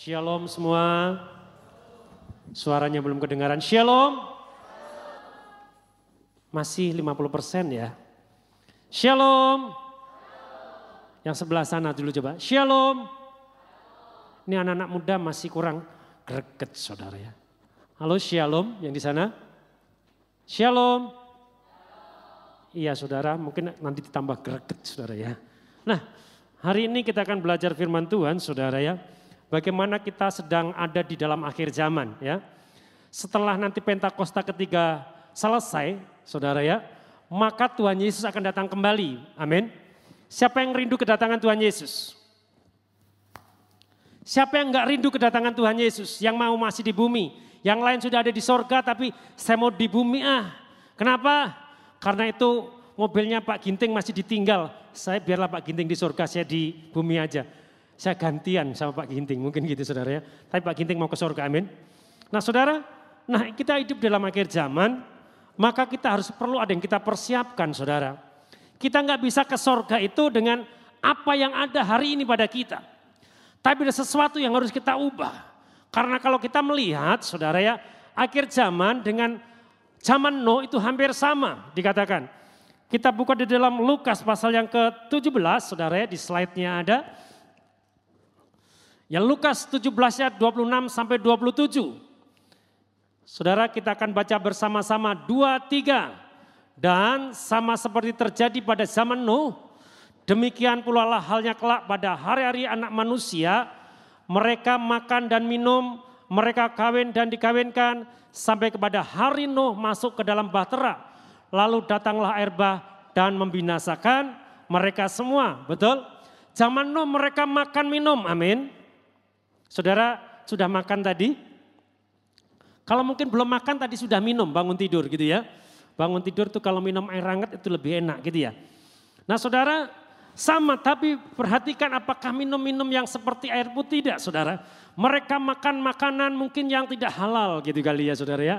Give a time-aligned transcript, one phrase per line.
[0.00, 1.12] Shalom semua.
[2.56, 3.60] Suaranya belum kedengaran.
[3.60, 4.16] Shalom.
[6.48, 7.92] Masih 50% ya.
[8.88, 9.76] Shalom.
[11.20, 12.40] Yang sebelah sana dulu coba.
[12.40, 13.12] Shalom.
[14.48, 15.84] Ini anak-anak muda masih kurang
[16.24, 17.36] greget saudara ya.
[18.00, 19.36] Halo shalom yang di sana.
[20.48, 21.12] Shalom.
[22.72, 25.36] Iya saudara, mungkin nanti ditambah greget saudara ya.
[25.84, 26.00] Nah
[26.64, 29.19] hari ini kita akan belajar firman Tuhan saudara ya.
[29.50, 32.38] Bagaimana kita sedang ada di dalam akhir zaman ya.
[33.10, 35.02] Setelah nanti Pentakosta ketiga
[35.34, 36.78] selesai saudara ya.
[37.26, 39.18] Maka Tuhan Yesus akan datang kembali.
[39.34, 39.70] Amin.
[40.30, 42.14] Siapa yang rindu kedatangan Tuhan Yesus?
[44.22, 46.22] Siapa yang nggak rindu kedatangan Tuhan Yesus?
[46.22, 47.34] Yang mau masih di bumi.
[47.66, 50.54] Yang lain sudah ada di sorga tapi saya mau di bumi ah.
[50.94, 51.58] Kenapa?
[51.98, 54.70] Karena itu mobilnya Pak Ginting masih ditinggal.
[54.94, 57.42] Saya biarlah Pak Ginting di sorga, saya di bumi aja.
[58.00, 60.20] Saya gantian sama Pak Ginting, mungkin gitu saudara ya.
[60.24, 61.68] Tapi Pak Ginting mau ke sorga, amin.
[62.32, 62.80] Nah saudara,
[63.28, 65.04] nah kita hidup dalam akhir zaman,
[65.60, 68.16] maka kita harus perlu ada yang kita persiapkan saudara.
[68.80, 70.64] Kita nggak bisa ke sorga itu dengan
[71.04, 72.80] apa yang ada hari ini pada kita.
[73.60, 75.52] Tapi ada sesuatu yang harus kita ubah.
[75.92, 77.76] Karena kalau kita melihat saudara ya,
[78.16, 79.36] akhir zaman dengan
[80.00, 82.32] zaman No itu hampir sama dikatakan.
[82.88, 86.98] Kita buka di dalam Lukas pasal yang ke-17 saudara ya, di slide-nya ada.
[89.10, 89.90] Ya Lukas 17
[90.22, 91.98] ayat 26 sampai 27.
[93.26, 96.14] Saudara kita akan baca bersama-sama dua tiga.
[96.78, 99.52] Dan sama seperti terjadi pada zaman Nuh,
[100.24, 103.66] demikian pula lah halnya kelak pada hari-hari anak manusia.
[104.30, 105.98] Mereka makan dan minum,
[106.30, 111.02] mereka kawin dan dikawinkan, sampai kepada hari Nuh masuk ke dalam bahtera.
[111.50, 112.78] Lalu datanglah air bah
[113.10, 114.38] dan membinasakan
[114.70, 116.00] mereka semua, betul?
[116.54, 118.79] Zaman Nuh mereka makan minum, amin.
[119.70, 120.18] Saudara
[120.50, 121.38] sudah makan tadi?
[122.82, 125.46] Kalau mungkin belum makan tadi sudah minum bangun tidur gitu ya.
[125.94, 128.52] Bangun tidur tuh kalau minum air hangat itu lebih enak gitu ya.
[129.30, 129.86] Nah saudara
[130.34, 134.58] sama tapi perhatikan apakah minum-minum yang seperti air putih tidak saudara.
[134.98, 138.58] Mereka makan makanan mungkin yang tidak halal gitu kali ya saudara ya.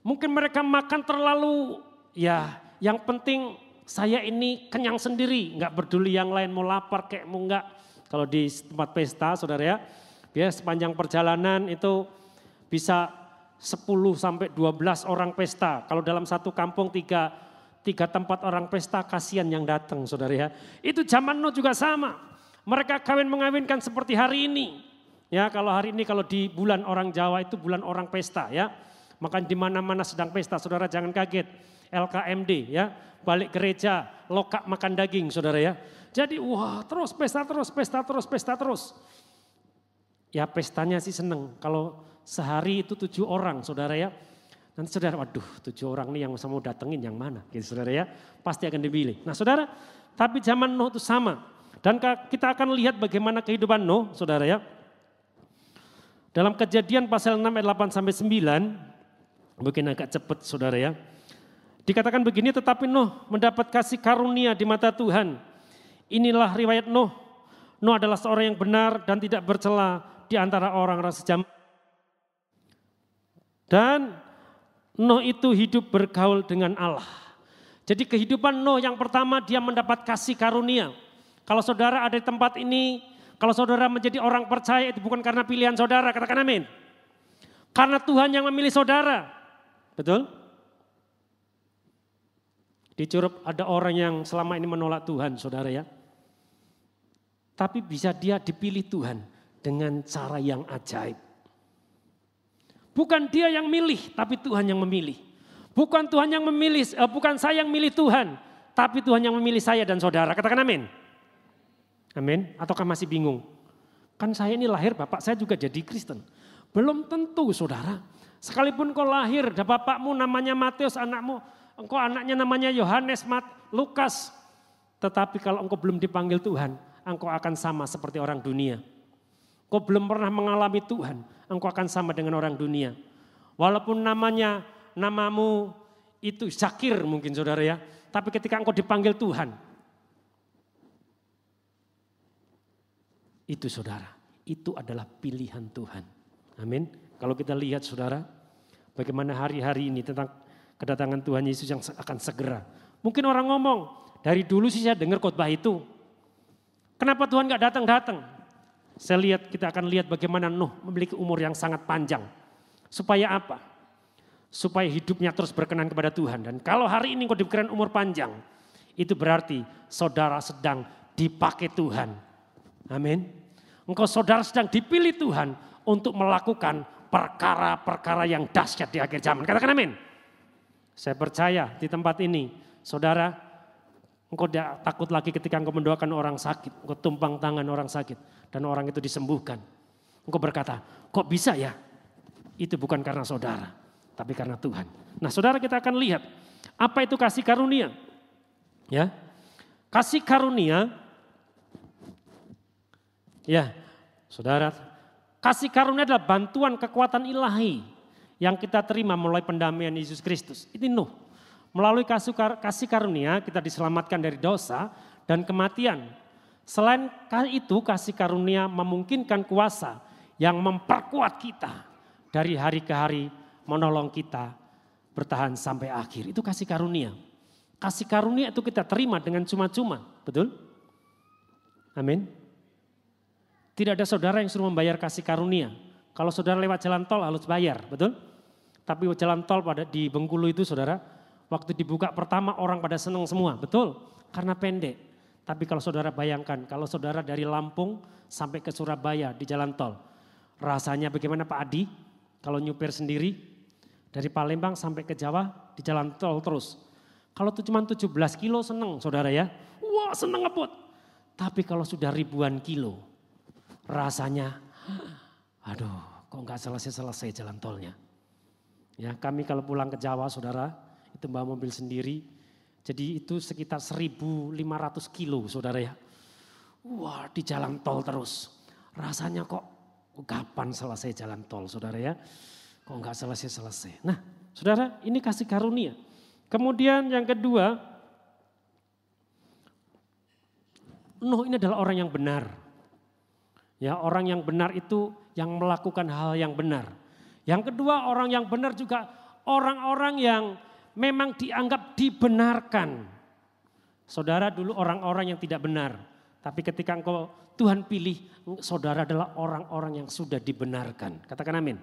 [0.00, 1.84] Mungkin mereka makan terlalu
[2.16, 5.52] ya yang penting saya ini kenyang sendiri.
[5.60, 7.79] Nggak peduli yang lain mau lapar kayak mau enggak.
[8.10, 9.76] Kalau di tempat pesta saudara ya.
[10.34, 12.06] Biar sepanjang perjalanan itu
[12.66, 13.10] bisa
[13.58, 13.86] 10
[14.18, 15.86] sampai 12 orang pesta.
[15.86, 17.30] Kalau dalam satu kampung tiga,
[17.86, 20.48] tiga tempat orang pesta kasihan yang datang saudara ya.
[20.82, 22.18] Itu zaman no juga sama.
[22.66, 24.82] Mereka kawin mengawinkan seperti hari ini.
[25.30, 28.74] Ya kalau hari ini kalau di bulan orang Jawa itu bulan orang pesta ya.
[29.22, 31.46] Maka di mana-mana sedang pesta saudara jangan kaget.
[31.90, 32.86] LKMD ya
[33.20, 35.72] balik gereja lokak makan daging saudara ya.
[36.10, 38.94] Jadi wah terus pesta terus pesta terus pesta terus.
[40.30, 44.14] Ya pestanya sih seneng kalau Sehari itu tujuh orang saudara ya.
[44.78, 48.04] Nanti saudara, waduh tujuh orang nih yang mau datengin yang mana gitu saudara ya.
[48.46, 49.18] Pasti akan dipilih.
[49.26, 49.66] Nah saudara,
[50.14, 51.42] tapi zaman Nuh itu sama.
[51.82, 54.62] Dan kita akan lihat bagaimana kehidupan Nuh saudara ya.
[56.30, 60.94] Dalam kejadian pasal 6 ayat 8 sampai 9, mungkin agak cepat saudara ya.
[61.82, 65.34] Dikatakan begini tetapi Nuh mendapat kasih karunia di mata Tuhan.
[66.10, 67.10] Inilah riwayat Nuh.
[67.80, 71.40] Nuh adalah seorang yang benar dan tidak bercela di antara orang-orang sejam
[73.70, 74.18] dan
[75.00, 77.06] Nuh itu hidup bergaul dengan Allah.
[77.88, 80.92] Jadi kehidupan Nuh yang pertama dia mendapat kasih karunia.
[81.48, 83.00] Kalau saudara ada di tempat ini,
[83.40, 86.68] kalau saudara menjadi orang percaya itu bukan karena pilihan saudara, katakan amin.
[87.72, 89.30] Karena Tuhan yang memilih saudara.
[89.96, 90.28] Betul?
[92.92, 95.88] Di Curup ada orang yang selama ini menolak Tuhan, saudara ya.
[97.60, 99.20] Tapi bisa dia dipilih Tuhan
[99.60, 101.20] dengan cara yang ajaib.
[102.96, 105.20] Bukan dia yang milih, tapi Tuhan yang memilih.
[105.76, 108.40] Bukan Tuhan yang memilih, uh, bukan saya yang milih Tuhan,
[108.72, 110.32] tapi Tuhan yang memilih saya dan saudara.
[110.32, 110.88] Katakan amin.
[112.16, 112.56] Amin.
[112.56, 113.44] Ataukah masih bingung?
[114.16, 116.24] Kan saya ini lahir, bapak saya juga jadi Kristen.
[116.72, 118.00] Belum tentu saudara.
[118.40, 121.44] Sekalipun kau lahir, dan bapakmu namanya Matius, anakmu,
[121.76, 124.32] engkau anaknya namanya Yohanes, Mat, Lukas.
[124.96, 128.78] Tetapi kalau engkau belum dipanggil Tuhan, engkau akan sama seperti orang dunia.
[129.70, 132.94] Kau belum pernah mengalami Tuhan, engkau akan sama dengan orang dunia.
[133.54, 134.64] Walaupun namanya,
[134.94, 135.70] namamu
[136.22, 137.76] itu Zakir mungkin saudara ya.
[138.10, 139.54] Tapi ketika engkau dipanggil Tuhan,
[143.46, 144.10] itu saudara,
[144.46, 146.04] itu adalah pilihan Tuhan.
[146.62, 146.90] Amin.
[147.18, 148.22] Kalau kita lihat saudara,
[148.94, 150.30] bagaimana hari-hari ini tentang
[150.80, 152.64] kedatangan Tuhan Yesus yang akan segera.
[153.04, 153.80] Mungkin orang ngomong,
[154.24, 155.99] dari dulu sih saya dengar khotbah itu.
[157.00, 158.20] Kenapa Tuhan gak datang-datang?
[159.00, 162.20] Saya lihat kita akan lihat bagaimana Nuh memiliki umur yang sangat panjang.
[162.92, 163.56] Supaya apa?
[164.52, 166.44] Supaya hidupnya terus berkenan kepada Tuhan.
[166.44, 168.28] Dan kalau hari ini kau diberikan umur panjang,
[169.00, 170.84] itu berarti saudara sedang
[171.16, 172.12] dipakai Tuhan.
[172.92, 173.32] Amin.
[173.88, 175.56] Engkau saudara sedang dipilih Tuhan
[175.88, 179.48] untuk melakukan perkara-perkara yang dahsyat di akhir zaman.
[179.48, 179.96] Katakan amin.
[180.92, 182.52] Saya percaya di tempat ini,
[182.84, 183.49] saudara,
[184.30, 188.16] engkau tidak takut lagi ketika engkau mendoakan orang sakit, engkau tumpang tangan orang sakit
[188.48, 189.58] dan orang itu disembuhkan.
[190.22, 190.78] Engkau berkata,
[191.10, 191.74] kok bisa ya?
[192.54, 193.66] Itu bukan karena saudara,
[194.14, 194.86] tapi karena Tuhan.
[195.18, 196.22] Nah saudara kita akan lihat,
[196.78, 197.90] apa itu kasih karunia?
[198.90, 199.10] Ya,
[199.90, 200.90] kasih karunia,
[203.46, 203.70] ya
[204.26, 204.74] saudara,
[205.38, 207.86] kasih karunia adalah bantuan kekuatan ilahi
[208.42, 210.66] yang kita terima melalui pendamaian Yesus Kristus.
[210.74, 211.29] Ini Nuh.
[211.70, 214.90] Melalui kasih karunia kita diselamatkan dari dosa
[215.26, 216.10] dan kematian.
[216.66, 217.10] Selain
[217.50, 220.02] itu kasih karunia memungkinkan kuasa
[220.38, 221.86] yang memperkuat kita
[222.30, 223.30] dari hari ke hari
[223.66, 224.54] menolong kita
[225.14, 226.30] bertahan sampai akhir.
[226.30, 227.14] Itu kasih karunia.
[227.78, 230.52] Kasih karunia itu kita terima dengan cuma-cuma, betul?
[231.94, 232.28] Amin.
[233.74, 235.72] Tidak ada saudara yang suruh membayar kasih karunia.
[236.12, 238.12] Kalau saudara lewat jalan tol harus bayar, betul?
[238.84, 240.98] Tapi jalan tol pada di Bengkulu itu saudara,
[241.50, 243.98] waktu dibuka pertama orang pada senang semua, betul?
[244.30, 244.96] Karena pendek.
[245.42, 247.98] Tapi kalau saudara bayangkan, kalau saudara dari Lampung
[248.30, 249.98] sampai ke Surabaya di jalan tol,
[250.62, 251.82] rasanya bagaimana Pak Adi?
[252.40, 253.36] Kalau nyupir sendiri,
[254.08, 256.78] dari Palembang sampai ke Jawa di jalan tol terus.
[257.34, 258.06] Kalau itu cuma 17
[258.38, 259.50] kilo seneng saudara ya.
[259.82, 260.70] Wah seneng ngebut.
[261.38, 263.00] Tapi kalau sudah ribuan kilo,
[263.88, 264.60] rasanya
[265.64, 267.92] aduh kok nggak selesai-selesai jalan tolnya.
[269.00, 270.68] Ya, kami kalau pulang ke Jawa, saudara,
[271.20, 272.24] itu bawa mobil sendiri.
[272.80, 274.56] Jadi itu sekitar 1.500
[275.12, 275.92] kilo, saudara ya.
[276.88, 278.48] Wah, di jalan tol terus.
[278.96, 279.62] Rasanya kok
[280.24, 282.16] kapan selesai jalan tol, saudara ya.
[282.88, 284.00] Kok nggak selesai-selesai.
[284.00, 284.16] Nah,
[284.56, 285.92] saudara, ini kasih karunia.
[286.48, 287.90] Kemudian yang kedua,
[291.20, 292.48] Nuh ini adalah orang yang benar.
[293.76, 296.88] Ya, orang yang benar itu yang melakukan hal yang benar.
[297.44, 299.08] Yang kedua orang yang benar juga
[299.44, 300.44] orang-orang yang
[300.96, 303.06] memang dianggap dibenarkan.
[304.06, 305.94] Saudara dulu orang-orang yang tidak benar.
[306.42, 308.16] Tapi ketika engkau Tuhan pilih,
[308.64, 311.22] saudara adalah orang-orang yang sudah dibenarkan.
[311.28, 311.76] Katakan amin.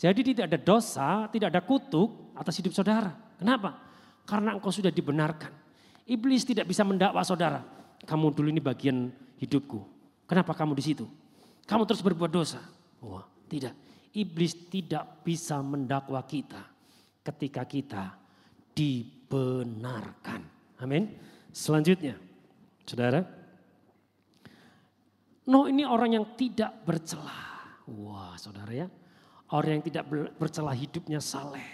[0.00, 3.12] Jadi tidak ada dosa, tidak ada kutuk atas hidup saudara.
[3.38, 3.78] Kenapa?
[4.26, 5.52] Karena engkau sudah dibenarkan.
[6.10, 7.62] Iblis tidak bisa mendakwa saudara.
[8.04, 9.78] Kamu dulu ini bagian hidupku.
[10.26, 11.06] Kenapa kamu di situ?
[11.68, 12.60] Kamu terus berbuat dosa.
[13.00, 13.72] Wah, tidak
[14.14, 16.69] iblis tidak bisa mendakwa kita
[17.20, 18.16] ketika kita
[18.72, 20.40] dibenarkan.
[20.80, 21.12] Amin.
[21.52, 22.16] Selanjutnya,
[22.86, 23.26] saudara.
[25.50, 27.34] No ini orang yang tidak bercela.
[27.90, 28.86] Wah saudara ya.
[29.50, 30.06] Orang yang tidak
[30.38, 31.66] bercela hidupnya saleh.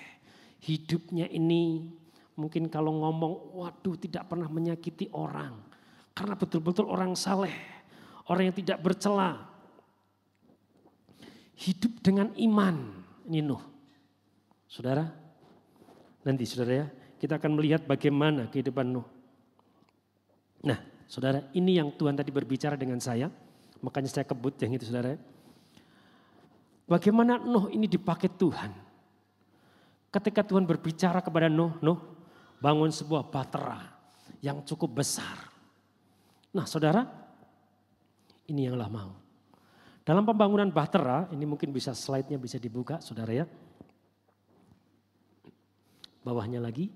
[0.64, 1.92] Hidupnya ini
[2.40, 5.60] mungkin kalau ngomong waduh tidak pernah menyakiti orang.
[6.16, 7.52] Karena betul-betul orang saleh.
[8.32, 9.44] Orang yang tidak bercela
[11.60, 13.04] hidup dengan iman.
[13.28, 13.60] Ini Nuh.
[14.64, 15.25] Saudara,
[16.26, 16.86] nanti saudara ya,
[17.22, 19.06] kita akan melihat bagaimana kehidupan Nuh.
[20.66, 23.30] Nah, saudara, ini yang Tuhan tadi berbicara dengan saya,
[23.78, 25.14] makanya saya kebut yang itu saudara.
[26.90, 28.74] Bagaimana Nuh ini dipakai Tuhan.
[30.10, 31.98] Ketika Tuhan berbicara kepada Nuh, Nuh
[32.58, 33.78] bangun sebuah batera
[34.42, 35.46] yang cukup besar.
[36.50, 37.06] Nah saudara,
[38.50, 39.12] ini yang Allah mau.
[40.06, 43.46] Dalam pembangunan Bahtera, ini mungkin bisa slide-nya bisa dibuka saudara ya.
[46.26, 46.90] Bawahnya lagi.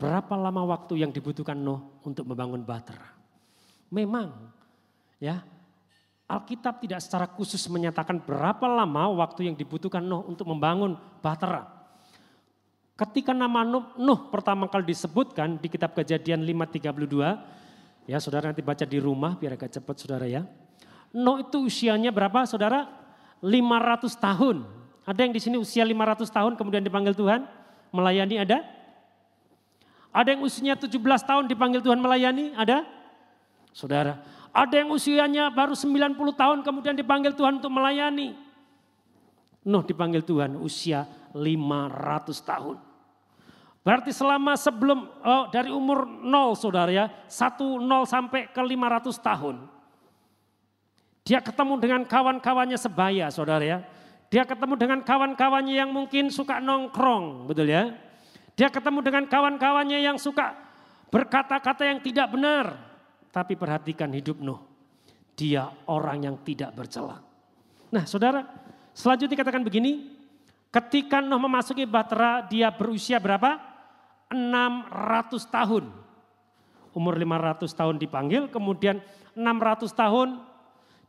[0.00, 3.12] Berapa lama waktu yang dibutuhkan Nuh untuk membangun Bahtera?
[3.92, 4.48] Memang
[5.20, 5.44] ya
[6.24, 11.68] Alkitab tidak secara khusus menyatakan berapa lama waktu yang dibutuhkan Nuh untuk membangun Bahtera.
[12.96, 18.84] Ketika nama Nuh, Nuh pertama kali disebutkan di kitab kejadian 532, Ya saudara nanti baca
[18.84, 20.44] di rumah biar agak cepat saudara ya.
[21.16, 22.84] No itu usianya berapa saudara?
[23.40, 24.83] 500 tahun.
[25.04, 27.44] Ada yang di sini usia 500 tahun kemudian dipanggil Tuhan
[27.92, 28.64] melayani ada?
[30.14, 30.96] Ada yang usianya 17
[31.28, 32.88] tahun dipanggil Tuhan melayani ada?
[33.74, 34.22] Saudara,
[34.54, 38.38] ada yang usianya baru 90 tahun kemudian dipanggil Tuhan untuk melayani.
[39.66, 41.42] Nuh dipanggil Tuhan usia 500
[42.40, 42.76] tahun.
[43.84, 49.56] Berarti selama sebelum oh, dari umur 0 saudara ya, 1 0 sampai ke 500 tahun.
[51.24, 53.78] Dia ketemu dengan kawan-kawannya sebaya saudara ya.
[54.34, 57.94] Dia ketemu dengan kawan-kawannya yang mungkin suka nongkrong, betul ya.
[58.58, 60.58] Dia ketemu dengan kawan-kawannya yang suka
[61.06, 62.74] berkata-kata yang tidak benar.
[63.30, 64.58] Tapi perhatikan hidup Nuh.
[65.38, 67.22] Dia orang yang tidak bercela.
[67.94, 68.42] Nah saudara,
[68.90, 70.10] selanjutnya katakan begini.
[70.74, 73.54] Ketika Nuh memasuki Bahtera, dia berusia berapa?
[74.34, 75.94] 600 tahun.
[76.90, 78.98] Umur 500 tahun dipanggil, kemudian
[79.38, 80.42] 600 tahun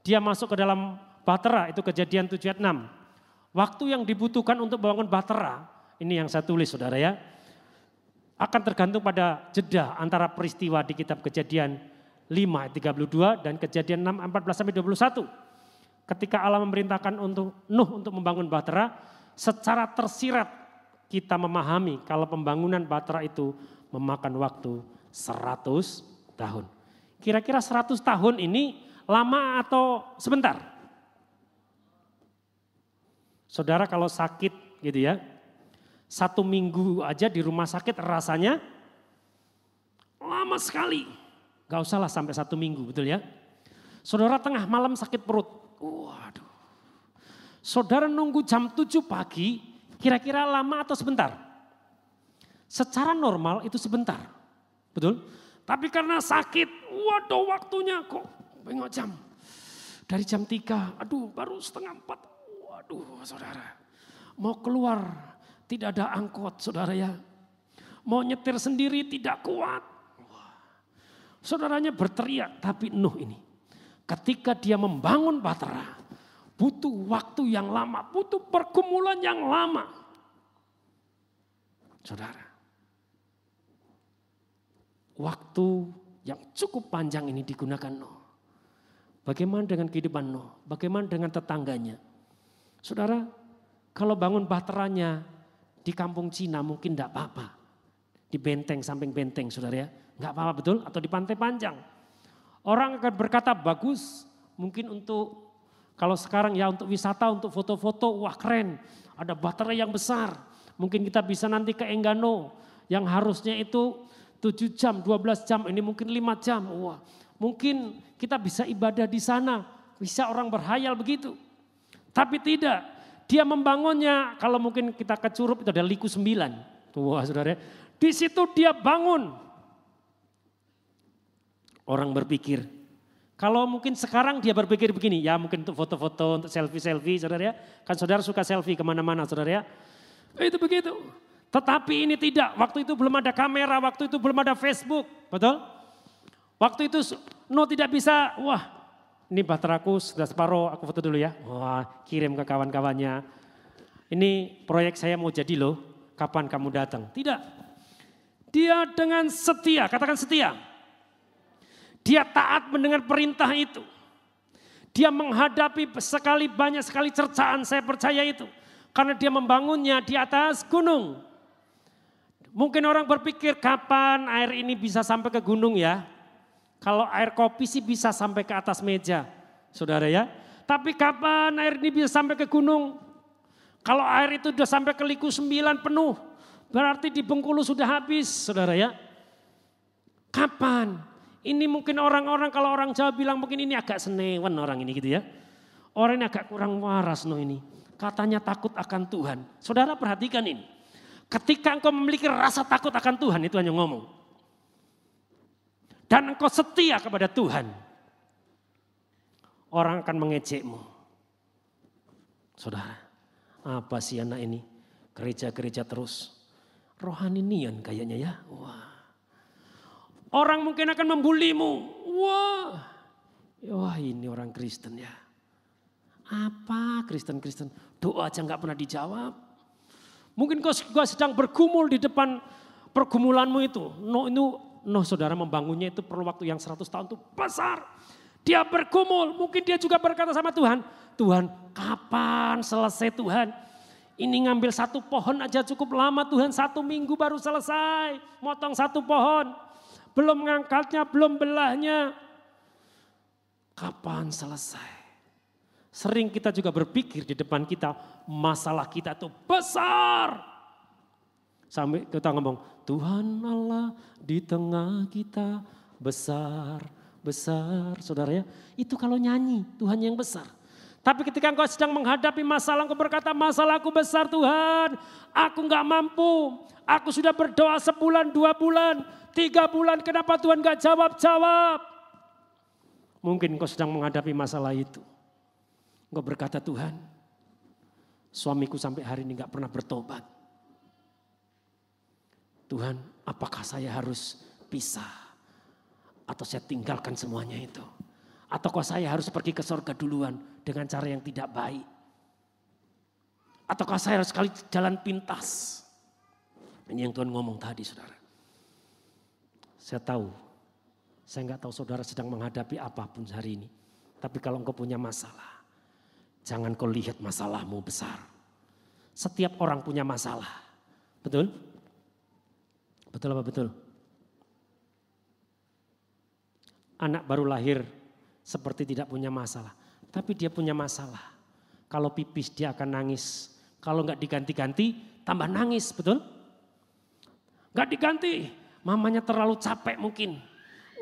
[0.06, 2.95] dia masuk ke dalam Bahtera, itu kejadian 7 ayat 6.
[3.56, 5.64] Waktu yang dibutuhkan untuk membangun Bahtera,
[6.04, 7.16] ini yang saya tulis saudara ya,
[8.36, 11.80] akan tergantung pada jeda antara peristiwa di kitab kejadian
[12.28, 15.24] 5 ayat 32 dan kejadian 6 14 sampai 21.
[16.04, 18.92] Ketika Allah memerintahkan untuk Nuh untuk membangun Bahtera,
[19.40, 20.52] secara tersirat
[21.08, 23.56] kita memahami kalau pembangunan Bahtera itu
[23.88, 24.84] memakan waktu
[25.16, 26.04] 100
[26.36, 26.68] tahun.
[27.24, 30.75] Kira-kira 100 tahun ini lama atau sebentar?
[33.46, 35.22] Saudara kalau sakit gitu ya,
[36.06, 38.62] satu minggu aja di rumah sakit rasanya
[40.22, 41.06] lama sekali.
[41.66, 43.22] Gak usah lah sampai satu minggu betul ya.
[44.06, 45.50] Saudara tengah malam sakit perut.
[45.82, 46.46] Waduh.
[47.66, 49.58] Saudara nunggu jam 7 pagi
[49.98, 51.34] kira-kira lama atau sebentar?
[52.70, 54.22] Secara normal itu sebentar.
[54.94, 55.26] Betul?
[55.66, 58.26] Tapi karena sakit, waduh waktunya kok
[58.62, 59.10] bengok jam.
[60.06, 62.35] Dari jam 3, aduh baru setengah 4.
[62.86, 63.66] Waduh saudara.
[64.38, 65.02] Mau keluar
[65.66, 67.10] tidak ada angkot saudara ya.
[68.06, 69.82] Mau nyetir sendiri tidak kuat.
[71.42, 73.38] Saudaranya berteriak, tapi Nuh ini.
[74.06, 75.98] Ketika dia membangun Batra,
[76.58, 79.86] butuh waktu yang lama, butuh pergumulan yang lama.
[82.06, 82.46] Saudara,
[85.18, 85.68] waktu
[86.26, 88.18] yang cukup panjang ini digunakan Nuh.
[89.26, 90.66] Bagaimana dengan kehidupan Nuh?
[90.70, 91.98] Bagaimana dengan tetangganya?
[92.86, 93.26] Saudara,
[93.98, 95.26] kalau bangun bahteranya
[95.82, 97.58] di kampung Cina mungkin tidak apa-apa.
[98.30, 99.88] Di benteng, samping benteng saudara ya.
[100.22, 101.74] Enggak apa-apa betul atau di pantai panjang.
[102.62, 105.50] Orang akan berkata bagus mungkin untuk
[105.98, 108.78] kalau sekarang ya untuk wisata, untuk foto-foto, wah keren.
[109.18, 110.38] Ada baterai yang besar.
[110.78, 112.54] Mungkin kita bisa nanti ke Enggano
[112.86, 113.98] yang harusnya itu
[114.46, 116.62] 7 jam, 12 jam, ini mungkin 5 jam.
[116.86, 117.02] Wah,
[117.42, 119.66] mungkin kita bisa ibadah di sana.
[119.98, 121.34] Bisa orang berhayal begitu.
[122.16, 122.80] Tapi tidak,
[123.28, 126.52] dia membangunnya, kalau mungkin kita kecurup itu ada liku sembilan.
[126.96, 127.60] Wah saudara,
[128.00, 129.36] di situ dia bangun.
[131.86, 132.64] Orang berpikir,
[133.36, 137.54] kalau mungkin sekarang dia berpikir begini, ya mungkin untuk foto-foto, untuk selfie-selfie saudara ya.
[137.84, 139.62] Kan saudara suka selfie ke mana-mana saudara ya.
[140.40, 140.96] Itu begitu.
[141.52, 145.60] Tetapi ini tidak, waktu itu belum ada kamera, waktu itu belum ada Facebook, betul?
[146.56, 147.00] Waktu itu
[147.52, 148.75] no tidak bisa, wah
[149.26, 151.34] ini bahteraku sudah separuh, aku foto dulu ya.
[151.50, 153.26] Wah, kirim ke kawan-kawannya.
[154.14, 155.82] Ini proyek saya mau jadi loh,
[156.14, 157.10] kapan kamu datang?
[157.10, 157.40] Tidak.
[158.54, 160.54] Dia dengan setia, katakan setia.
[162.06, 163.82] Dia taat mendengar perintah itu.
[164.96, 168.46] Dia menghadapi sekali banyak sekali cercaan, saya percaya itu.
[168.96, 171.20] Karena dia membangunnya di atas gunung.
[172.56, 176.08] Mungkin orang berpikir kapan air ini bisa sampai ke gunung ya.
[176.80, 179.26] Kalau air kopi sih bisa sampai ke atas meja,
[179.74, 180.30] saudara ya.
[180.66, 182.98] Tapi kapan air ini bisa sampai ke gunung?
[183.86, 186.18] Kalau air itu sudah sampai ke liku sembilan penuh,
[186.74, 188.94] berarti di Bengkulu sudah habis, saudara ya.
[190.34, 190.98] Kapan?
[191.46, 195.22] Ini mungkin orang-orang kalau orang Jawa bilang mungkin ini agak senewan orang ini gitu ya.
[195.94, 197.62] Orang ini agak kurang waras no ini.
[197.96, 199.40] Katanya takut akan Tuhan.
[199.62, 200.66] Saudara perhatikan ini.
[201.30, 204.25] Ketika engkau memiliki rasa takut akan Tuhan itu hanya ngomong
[206.16, 207.68] dan engkau setia kepada Tuhan,
[209.68, 210.80] orang akan mengejekmu.
[212.56, 212.96] Saudara,
[213.68, 214.64] apa sih anak ini?
[215.12, 216.32] Gereja-gereja terus.
[217.04, 218.32] Rohani nian kayaknya ya.
[218.48, 218.96] Wah.
[220.32, 221.72] Orang mungkin akan membulimu.
[222.16, 222.80] Wah.
[223.68, 225.12] Wah ini orang Kristen ya.
[226.32, 228.00] Apa Kristen-Kristen?
[228.00, 229.36] Doa aja nggak pernah dijawab.
[230.40, 230.72] Mungkin kau
[231.04, 232.40] sedang bergumul di depan
[232.96, 233.84] pergumulanmu itu.
[234.00, 237.82] No, itu Nuh saudara membangunnya itu perlu waktu yang 100 tahun itu besar.
[238.46, 240.86] Dia berkumul, mungkin dia juga berkata sama Tuhan,
[241.18, 243.50] Tuhan kapan selesai Tuhan?
[244.16, 248.22] Ini ngambil satu pohon aja cukup lama Tuhan, satu minggu baru selesai.
[248.40, 249.52] Motong satu pohon,
[250.14, 252.14] belum mengangkatnya, belum belahnya.
[253.76, 254.94] Kapan selesai?
[255.92, 257.98] Sering kita juga berpikir di depan kita,
[258.30, 260.55] masalah kita itu besar.
[261.76, 262.56] Sampai kita ngomong,
[262.88, 263.92] Tuhan Allah
[264.24, 265.60] di tengah kita
[266.00, 266.80] besar,
[267.20, 268.00] besar.
[268.00, 268.48] Saudara ya,
[268.80, 270.48] itu kalau nyanyi, Tuhan yang besar.
[271.04, 274.96] Tapi ketika engkau sedang menghadapi masalah, engkau berkata, masalahku besar Tuhan,
[275.36, 276.64] aku nggak mampu.
[276.88, 279.04] Aku sudah berdoa sebulan, dua bulan,
[279.36, 281.80] tiga bulan, kenapa Tuhan nggak jawab-jawab?
[283.20, 285.04] Mungkin engkau sedang menghadapi masalah itu.
[286.08, 286.96] Engkau berkata Tuhan,
[288.32, 290.35] suamiku sampai hari ini nggak pernah bertobat.
[292.66, 295.26] Tuhan, apakah saya harus pisah?
[296.26, 297.86] Atau saya tinggalkan semuanya itu?
[298.50, 301.86] Ataukah saya harus pergi ke sorga duluan dengan cara yang tidak baik?
[303.66, 305.82] Ataukah saya harus sekali jalan pintas?
[306.90, 308.14] Ini yang Tuhan ngomong tadi saudara.
[309.82, 310.30] Saya tahu,
[311.26, 313.70] saya nggak tahu saudara sedang menghadapi apa pun hari ini.
[314.22, 315.62] Tapi kalau engkau punya masalah,
[316.46, 318.18] jangan kau lihat masalahmu besar.
[319.14, 320.66] Setiap orang punya masalah.
[321.22, 321.50] Betul?
[323.16, 323.72] Betul apa betul?
[327.00, 327.88] Anak baru lahir
[328.44, 329.72] seperti tidak punya masalah.
[330.12, 331.32] Tapi dia punya masalah.
[331.88, 333.56] Kalau pipis dia akan nangis.
[333.80, 336.20] Kalau nggak diganti-ganti tambah nangis, betul?
[337.72, 338.52] Nggak diganti,
[338.84, 340.36] mamanya terlalu capek mungkin.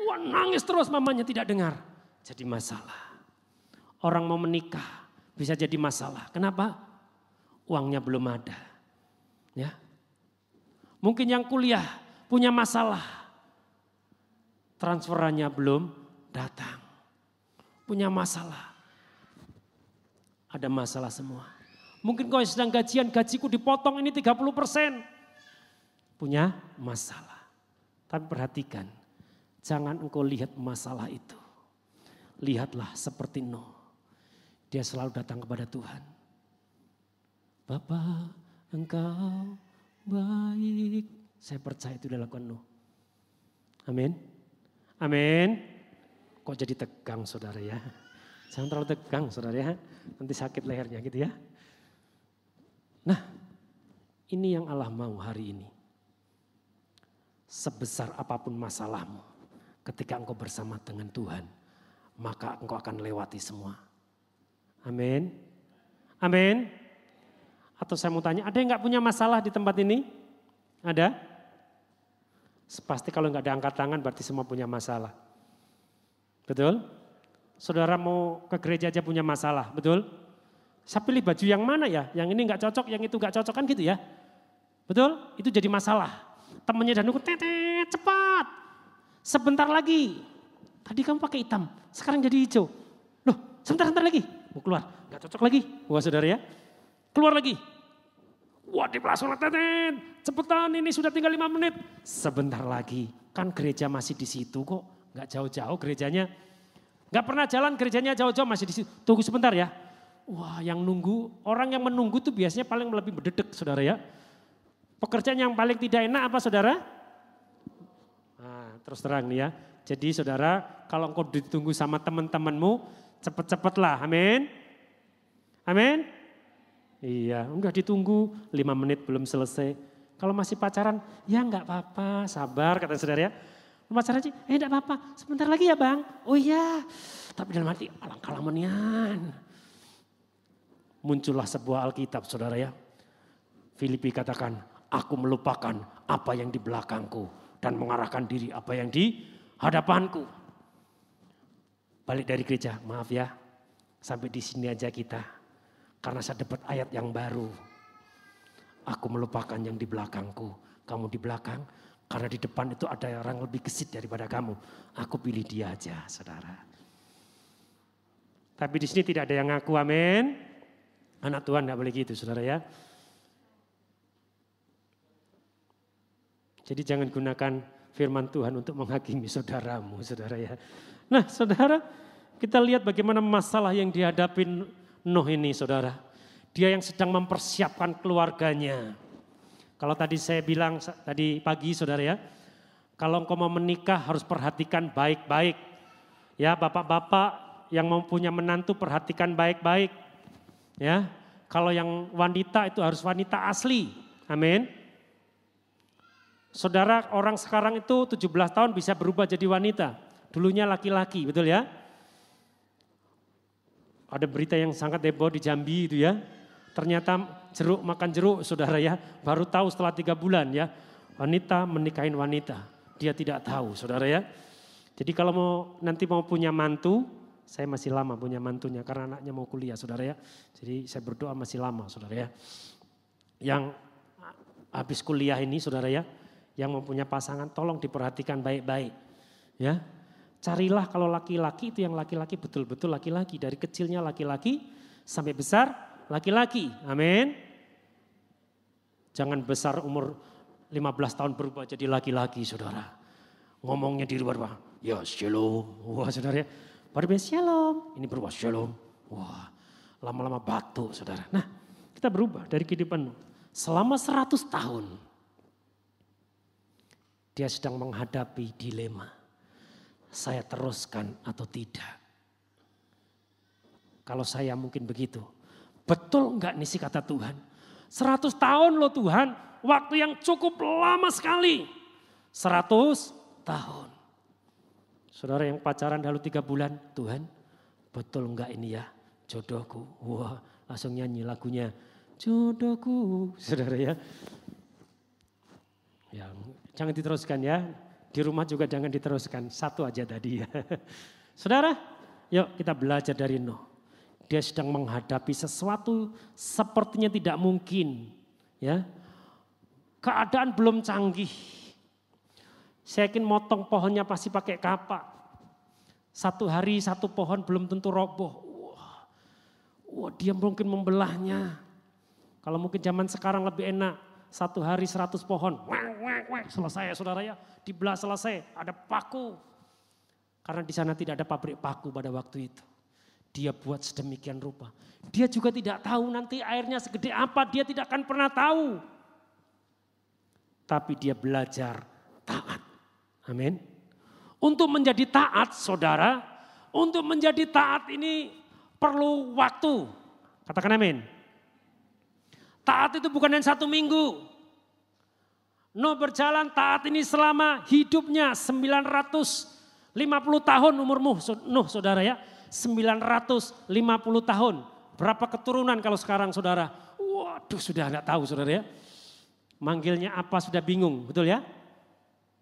[0.06, 1.74] Wah nangis terus mamanya tidak dengar.
[2.22, 3.18] Jadi masalah.
[4.06, 6.30] Orang mau menikah bisa jadi masalah.
[6.30, 6.78] Kenapa?
[7.66, 8.54] Uangnya belum ada.
[9.58, 9.74] Ya.
[11.02, 12.03] Mungkin yang kuliah
[12.34, 13.30] punya masalah.
[14.82, 15.86] Transferannya belum
[16.34, 16.82] datang
[17.86, 18.74] punya masalah.
[20.50, 21.46] Ada masalah semua.
[22.02, 24.98] Mungkin kau sedang gajian, gajiku dipotong ini 30 persen.
[26.18, 27.46] Punya masalah.
[28.10, 28.90] Tapi perhatikan,
[29.62, 31.38] jangan engkau lihat masalah itu.
[32.42, 33.62] Lihatlah seperti Nuh.
[34.74, 36.02] Dia selalu datang kepada Tuhan.
[37.70, 38.26] Bapak,
[38.74, 39.54] engkau
[40.02, 41.23] baik.
[41.44, 42.62] Saya percaya itu dilakukan Nuh.
[43.84, 44.16] Amin.
[44.96, 45.60] Amin.
[46.40, 47.76] Kok jadi tegang saudara ya?
[48.48, 49.76] Jangan terlalu tegang saudara ya.
[50.16, 51.28] Nanti sakit lehernya gitu ya.
[53.04, 53.28] Nah
[54.32, 55.68] ini yang Allah mau hari ini.
[57.44, 59.20] Sebesar apa pun masalahmu.
[59.84, 61.44] Ketika engkau bersama dengan Tuhan.
[62.24, 63.76] Maka engkau akan lewati semua.
[64.88, 65.28] Amin.
[66.24, 66.72] Amin.
[67.76, 70.08] Atau saya mau tanya, ada yang gak punya masalah di tempat ini?
[70.80, 71.33] Ada?
[72.64, 75.12] Pasti kalau nggak ada angkat tangan berarti semua punya masalah.
[76.48, 76.80] Betul?
[77.54, 80.04] Saudara mau ke gereja aja punya masalah, betul?
[80.84, 82.10] Saya pilih baju yang mana ya?
[82.12, 83.96] Yang ini nggak cocok, yang itu nggak cocok kan gitu ya?
[84.84, 85.16] Betul?
[85.40, 86.12] Itu jadi masalah.
[86.68, 88.46] Temennya dan nunggu, tetet, cepat.
[89.24, 90.20] Sebentar lagi.
[90.84, 92.68] Tadi kamu pakai hitam, sekarang jadi hijau.
[93.24, 94.20] Loh, sebentar-sebentar lagi.
[94.52, 95.60] Mau keluar, nggak cocok lagi.
[95.88, 96.38] Wah saudara ya.
[97.16, 97.56] Keluar lagi.
[98.74, 99.94] Wah di langsung tetet,
[100.26, 101.78] cepetan ini sudah tinggal lima menit.
[102.02, 104.82] Sebentar lagi, kan gereja masih di situ kok.
[105.14, 106.26] Nggak jauh-jauh gerejanya.
[107.14, 108.90] Nggak pernah jalan gerejanya jauh-jauh masih di situ.
[109.06, 109.70] Tunggu sebentar ya.
[110.26, 113.94] Wah yang nunggu, orang yang menunggu tuh biasanya paling lebih berdedek saudara ya.
[114.98, 116.74] Pekerjaan yang paling tidak enak apa saudara?
[118.42, 119.48] Nah, terus terang nih ya.
[119.84, 122.82] Jadi saudara kalau engkau ditunggu sama teman-temanmu,
[123.22, 124.50] cepet-cepetlah, amin.
[125.62, 126.08] Amin.
[127.04, 129.76] Iya, enggak ditunggu lima menit belum selesai.
[130.16, 133.30] Kalau masih pacaran, ya enggak apa-apa, sabar kata saudara ya.
[133.92, 136.00] Pacaran aja, eh enggak apa-apa, sebentar lagi ya bang.
[136.24, 136.80] Oh iya,
[137.36, 138.72] tapi dalam hati alangkah lamanya.
[141.04, 142.72] Muncullah sebuah Alkitab saudara ya.
[143.76, 144.56] Filipi katakan,
[144.88, 145.76] aku melupakan
[146.08, 147.44] apa yang di belakangku.
[147.60, 149.24] Dan mengarahkan diri apa yang di
[149.60, 150.24] hadapanku.
[152.04, 153.28] Balik dari gereja, maaf ya.
[154.00, 155.43] Sampai di sini aja kita.
[156.04, 157.48] Karena saya dapat ayat yang baru.
[158.84, 160.52] Aku melupakan yang di belakangku.
[160.84, 161.64] Kamu di belakang,
[162.04, 164.52] karena di depan itu ada orang lebih gesit daripada kamu.
[165.00, 166.52] Aku pilih dia aja, saudara.
[168.54, 170.36] Tapi di sini tidak ada yang ngaku, amin.
[171.24, 172.60] Anak Tuhan tidak boleh gitu, saudara ya.
[176.68, 177.52] Jadi jangan gunakan
[177.96, 180.52] firman Tuhan untuk menghakimi saudaramu, saudara ya.
[181.08, 181.80] Nah, saudara,
[182.36, 184.68] kita lihat bagaimana masalah yang dihadapi
[185.04, 185.92] Nuh ini, saudara.
[186.56, 188.96] Dia yang sedang mempersiapkan keluarganya.
[189.76, 192.16] Kalau tadi saya bilang tadi pagi saudara ya,
[192.96, 195.58] kalau engkau mau menikah harus perhatikan baik-baik.
[196.40, 199.92] Ya bapak-bapak yang mau punya menantu perhatikan baik-baik.
[200.78, 201.10] Ya,
[201.50, 203.90] kalau yang wanita itu harus wanita asli.
[204.30, 204.66] Amin.
[206.54, 209.98] Saudara orang sekarang itu 17 tahun bisa berubah jadi wanita.
[210.30, 211.66] Dulunya laki-laki, betul ya?
[214.14, 216.14] Ada berita yang sangat heboh di Jambi itu ya.
[216.70, 217.18] Ternyata
[217.50, 218.94] jeruk makan jeruk saudara ya.
[219.26, 220.70] Baru tahu setelah tiga bulan ya.
[221.18, 222.62] Wanita menikahin wanita.
[222.94, 224.22] Dia tidak tahu saudara ya.
[224.94, 227.02] Jadi kalau mau nanti mau punya mantu.
[227.44, 230.16] Saya masih lama punya mantunya karena anaknya mau kuliah saudara ya.
[230.56, 232.28] Jadi saya berdoa masih lama saudara ya.
[233.42, 233.74] Yang
[234.70, 236.06] habis kuliah ini saudara ya.
[236.54, 238.94] Yang mempunyai pasangan tolong diperhatikan baik-baik.
[239.58, 239.82] Ya,
[240.44, 243.40] Carilah kalau laki-laki itu yang laki-laki betul-betul laki-laki.
[243.40, 244.60] Dari kecilnya laki-laki
[245.00, 245.72] sampai besar
[246.12, 246.68] laki-laki.
[246.84, 247.32] Amin.
[249.16, 250.12] Jangan besar umur
[250.68, 250.84] 15
[251.16, 252.92] tahun berubah jadi laki-laki saudara.
[253.64, 255.80] Ngomongnya di luar, ya shalom.
[255.80, 256.46] Wah saudara ya.
[256.92, 257.96] Baru shalom.
[257.96, 258.68] Ini berubah shalom.
[259.16, 259.48] Wah
[260.04, 261.24] lama-lama batu saudara.
[261.32, 261.48] Nah
[261.96, 263.08] kita berubah dari kehidupan
[263.48, 264.84] selama 100 tahun.
[267.32, 269.23] Dia sedang menghadapi dilema
[270.14, 271.98] saya teruskan atau tidak.
[274.06, 275.18] Kalau saya mungkin begitu.
[275.84, 277.34] Betul enggak nih sih kata Tuhan?
[277.90, 279.34] 100 tahun loh Tuhan,
[279.66, 281.66] waktu yang cukup lama sekali.
[282.30, 283.10] 100
[283.42, 283.88] tahun.
[285.10, 287.26] Saudara yang pacaran lalu tiga bulan, Tuhan
[287.94, 288.84] betul enggak ini ya
[289.30, 289.82] jodohku.
[290.02, 291.70] Wah langsung nyanyi lagunya
[292.18, 293.30] jodohku.
[293.42, 293.92] Saudara ya.
[296.14, 296.34] Yang
[296.78, 297.66] jangan diteruskan ya,
[298.14, 300.46] di rumah juga jangan diteruskan, satu aja tadi ya.
[301.40, 301.74] Saudara,
[302.30, 303.58] yuk kita belajar dari Nuh.
[304.30, 308.14] Dia sedang menghadapi sesuatu sepertinya tidak mungkin.
[308.62, 308.86] ya
[309.98, 311.28] Keadaan belum canggih.
[312.86, 315.02] Saya yakin motong pohonnya pasti pakai kapak.
[316.14, 318.46] Satu hari satu pohon belum tentu roboh.
[318.70, 319.10] Wah,
[319.90, 321.58] wah dia mungkin membelahnya.
[322.46, 324.13] Kalau mungkin zaman sekarang lebih enak.
[324.34, 325.54] Satu hari seratus pohon.
[326.50, 329.38] Selesai saudara ya dibelah selesai, ada paku.
[330.42, 332.64] Karena di sana tidak ada pabrik paku pada waktu itu.
[333.30, 334.74] Dia buat sedemikian rupa.
[335.14, 338.82] Dia juga tidak tahu nanti airnya segede apa, dia tidak akan pernah tahu.
[340.66, 341.86] Tapi dia belajar
[342.26, 342.58] taat.
[343.30, 343.62] Amin.
[344.42, 346.18] Untuk menjadi taat saudara,
[346.74, 348.34] untuk menjadi taat ini
[348.82, 349.86] perlu waktu.
[350.42, 351.13] Katakan amin.
[352.64, 354.24] Taat itu bukan yang satu minggu.
[355.74, 359.92] Nuh berjalan taat ini selama hidupnya 950
[360.42, 360.98] tahun umur
[361.44, 362.16] Nuh saudara ya.
[362.48, 363.68] 950
[364.24, 364.54] tahun.
[364.94, 366.70] Berapa keturunan kalau sekarang saudara?
[366.96, 368.62] Waduh sudah enggak tahu saudara ya.
[369.58, 371.42] Manggilnya apa sudah bingung betul ya.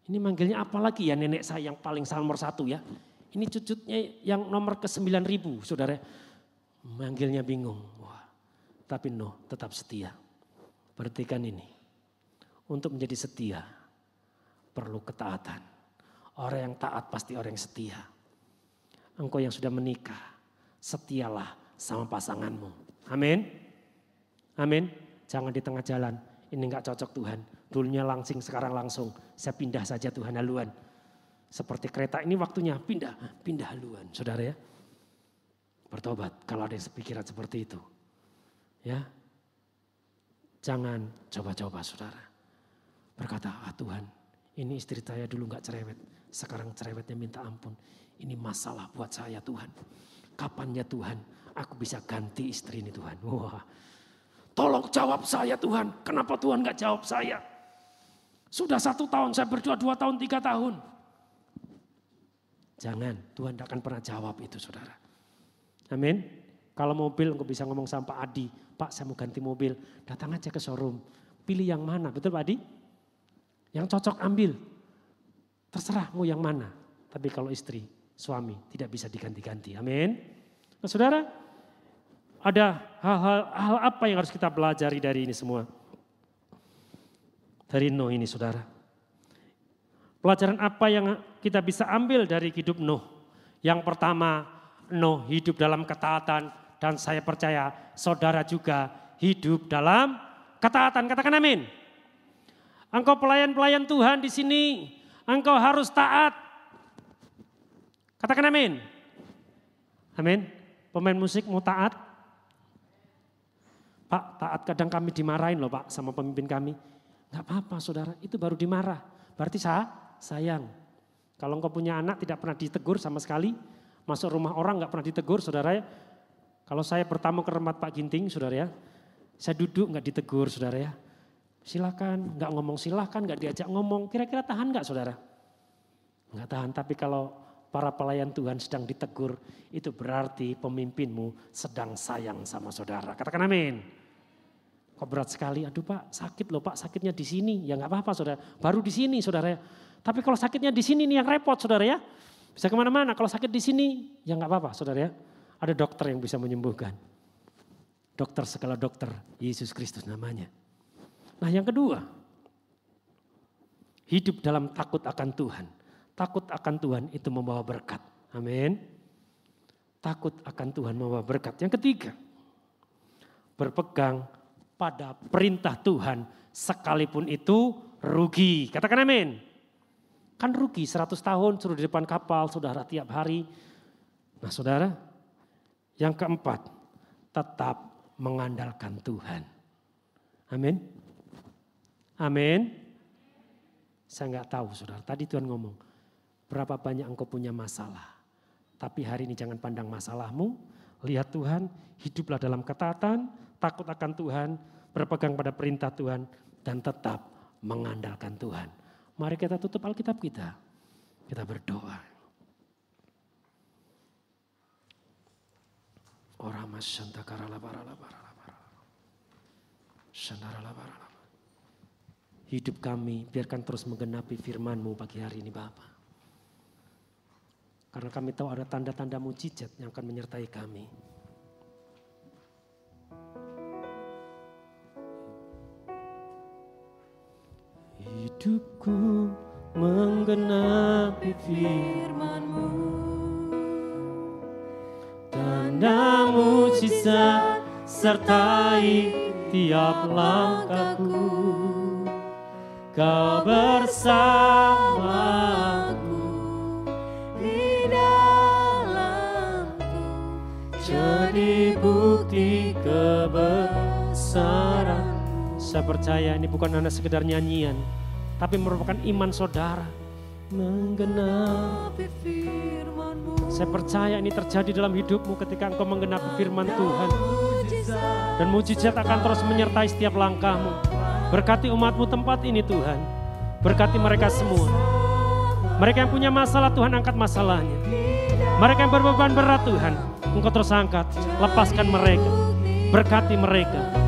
[0.06, 2.84] Ini manggilnya apa lagi ya nenek saya yang paling nomor satu ya.
[3.32, 5.96] Ini cucutnya yang nomor ke 9 ribu saudara.
[6.84, 7.80] Manggilnya bingung.
[8.86, 10.12] Tapi Nuh tetap setia.
[10.92, 11.64] Perhatikan ini
[12.68, 13.60] untuk menjadi setia
[14.72, 15.60] perlu ketaatan.
[16.40, 18.00] Orang yang taat pasti orang yang setia.
[19.20, 20.32] Engkau yang sudah menikah,
[20.80, 22.70] setialah sama pasanganmu.
[23.12, 23.44] Amin.
[24.56, 24.88] Amin.
[25.28, 26.16] Jangan di tengah jalan.
[26.48, 27.40] Ini enggak cocok Tuhan.
[27.68, 29.12] Dulunya langsing, sekarang langsung.
[29.36, 30.72] Saya pindah saja Tuhan haluan.
[31.52, 34.08] Seperti kereta ini waktunya pindah, pindah haluan.
[34.12, 34.56] Saudara ya.
[35.92, 37.76] Bertobat kalau ada yang sepikiran seperti itu.
[38.82, 39.00] Ya.
[40.62, 42.22] Jangan coba-coba saudara.
[43.18, 44.06] Berkata, ah Tuhan
[44.60, 45.98] ini istri saya dulu nggak cerewet.
[46.28, 47.72] Sekarang cerewetnya minta ampun.
[48.20, 49.68] Ini masalah buat saya Tuhan.
[50.36, 51.18] Kapannya Tuhan
[51.56, 53.16] aku bisa ganti istri ini Tuhan.
[53.24, 53.64] Wah,
[54.52, 56.04] tolong jawab saya Tuhan.
[56.04, 57.40] Kenapa Tuhan nggak jawab saya?
[58.52, 60.76] Sudah satu tahun saya berdoa, dua tahun, tiga tahun.
[62.76, 64.92] Jangan, Tuhan tidak akan pernah jawab itu saudara.
[65.88, 66.20] Amin.
[66.76, 70.48] Kalau mobil engkau bisa ngomong sama Pak Adi, Pak saya mau ganti mobil, datang aja
[70.48, 70.98] ke showroom.
[71.42, 72.56] Pilih yang mana, betul Pak Adi?
[73.72, 74.56] Yang cocok ambil.
[75.72, 76.68] Terserah mau yang mana.
[77.08, 77.84] Tapi kalau istri,
[78.16, 79.76] suami tidak bisa diganti-ganti.
[79.76, 80.16] Amin.
[80.80, 81.20] Nah saudara,
[82.42, 85.62] ada hal-hal hal apa yang harus kita pelajari dari ini semua?
[87.70, 88.60] Dari Nuh ini saudara.
[90.22, 93.02] Pelajaran apa yang kita bisa ambil dari hidup Nuh?
[93.62, 94.46] Yang pertama,
[94.92, 96.52] Nuh hidup dalam ketaatan
[96.82, 98.90] dan saya percaya saudara juga
[99.22, 100.18] hidup dalam
[100.58, 101.06] ketaatan.
[101.06, 101.62] Katakan amin.
[102.90, 104.90] Engkau pelayan-pelayan Tuhan di sini,
[105.22, 106.34] engkau harus taat.
[108.18, 108.82] Katakan amin.
[110.18, 110.50] Amin.
[110.90, 111.94] Pemain musik mau taat?
[114.10, 116.74] Pak, taat kadang kami dimarahin loh Pak sama pemimpin kami.
[117.32, 119.00] Gak apa-apa saudara, itu baru dimarah.
[119.38, 119.88] Berarti saya
[120.20, 120.66] sayang.
[121.40, 123.56] Kalau engkau punya anak tidak pernah ditegur sama sekali,
[124.04, 125.82] masuk rumah orang gak pernah ditegur saudara ya.
[126.72, 128.66] Kalau saya bertamu ke rumah Pak Ginting saudara ya,
[129.36, 130.92] saya duduk gak ditegur saudara ya.
[131.60, 134.08] Silakan, nggak ngomong silakan, nggak diajak ngomong.
[134.08, 135.12] Kira-kira tahan nggak saudara?
[136.32, 137.28] Nggak tahan, tapi kalau
[137.68, 139.36] para pelayan Tuhan sedang ditegur,
[139.68, 143.12] itu berarti pemimpinmu sedang sayang sama saudara.
[143.12, 143.76] Katakan amin.
[144.96, 147.68] Kok berat sekali, aduh pak sakit loh pak, sakitnya di sini.
[147.68, 149.60] Ya nggak apa-apa saudara, baru di sini saudara ya.
[150.00, 152.00] Tapi kalau sakitnya di sini nih yang repot saudara ya.
[152.56, 153.86] Bisa ke mana-mana, kalau sakit di sini
[154.24, 155.12] ya nggak apa-apa saudara ya.
[155.62, 156.90] Ada dokter yang bisa menyembuhkan.
[158.18, 160.50] Dokter segala dokter, Yesus Kristus namanya.
[161.38, 162.02] Nah yang kedua,
[164.10, 165.66] hidup dalam takut akan Tuhan.
[166.18, 168.02] Takut akan Tuhan itu membawa berkat.
[168.34, 168.74] Amin.
[170.02, 171.56] Takut akan Tuhan membawa berkat.
[171.62, 172.10] Yang ketiga,
[173.54, 174.26] berpegang
[174.74, 178.66] pada perintah Tuhan sekalipun itu rugi.
[178.68, 179.38] Katakan amin.
[180.36, 183.46] Kan rugi 100 tahun suruh di depan kapal saudara tiap hari.
[184.42, 184.90] Nah saudara,
[185.96, 186.68] yang keempat,
[187.32, 189.42] tetap mengandalkan Tuhan.
[190.52, 190.76] Amin.
[192.20, 192.60] Amin.
[194.04, 195.72] Saya nggak tahu saudara, tadi Tuhan ngomong,
[196.52, 198.12] berapa banyak engkau punya masalah.
[198.76, 200.52] Tapi hari ini jangan pandang masalahmu,
[201.08, 204.48] lihat Tuhan, hiduplah dalam ketaatan, takut akan Tuhan,
[204.92, 206.28] berpegang pada perintah Tuhan,
[206.60, 207.32] dan tetap
[207.64, 208.68] mengandalkan Tuhan.
[209.16, 210.52] Mari kita tutup Alkitab kita,
[211.24, 212.11] kita berdoa.
[217.86, 218.50] Labara.
[220.12, 221.02] Shandara Labara
[222.52, 225.90] Hidup kami biarkan terus menggenapi firman-Mu pagi hari ini Bapak.
[227.88, 230.84] Karena kami tahu ada tanda-tanda mujizat yang akan menyertai kami.
[238.04, 239.32] Hidupku
[239.80, 243.01] menggenapi firman-Mu.
[245.72, 249.08] Tanda mujizat sertai
[249.48, 251.32] tiap langkahku.
[252.92, 254.68] Kau bersamaku
[257.40, 259.16] di dalamku
[260.84, 263.96] jadi bukti kebesaran.
[265.56, 267.80] Saya percaya ini bukan hanya sekedar nyanyian,
[268.36, 269.88] tapi merupakan iman saudara
[270.52, 273.48] menggenapi firmanmu.
[273.48, 277.10] Saya percaya ini terjadi dalam hidupmu ketika engkau menggenapi firman Tuhan.
[278.36, 280.72] Dan mujizat akan terus menyertai setiap langkahmu.
[281.32, 283.00] Berkati umatmu tempat ini Tuhan.
[283.64, 284.68] Berkati mereka semua.
[285.80, 287.78] Mereka yang punya masalah Tuhan angkat masalahnya.
[288.60, 289.96] Mereka yang berbeban berat Tuhan.
[290.36, 291.08] Engkau terus angkat.
[291.40, 292.30] Lepaskan mereka.
[292.92, 294.01] Berkati mereka.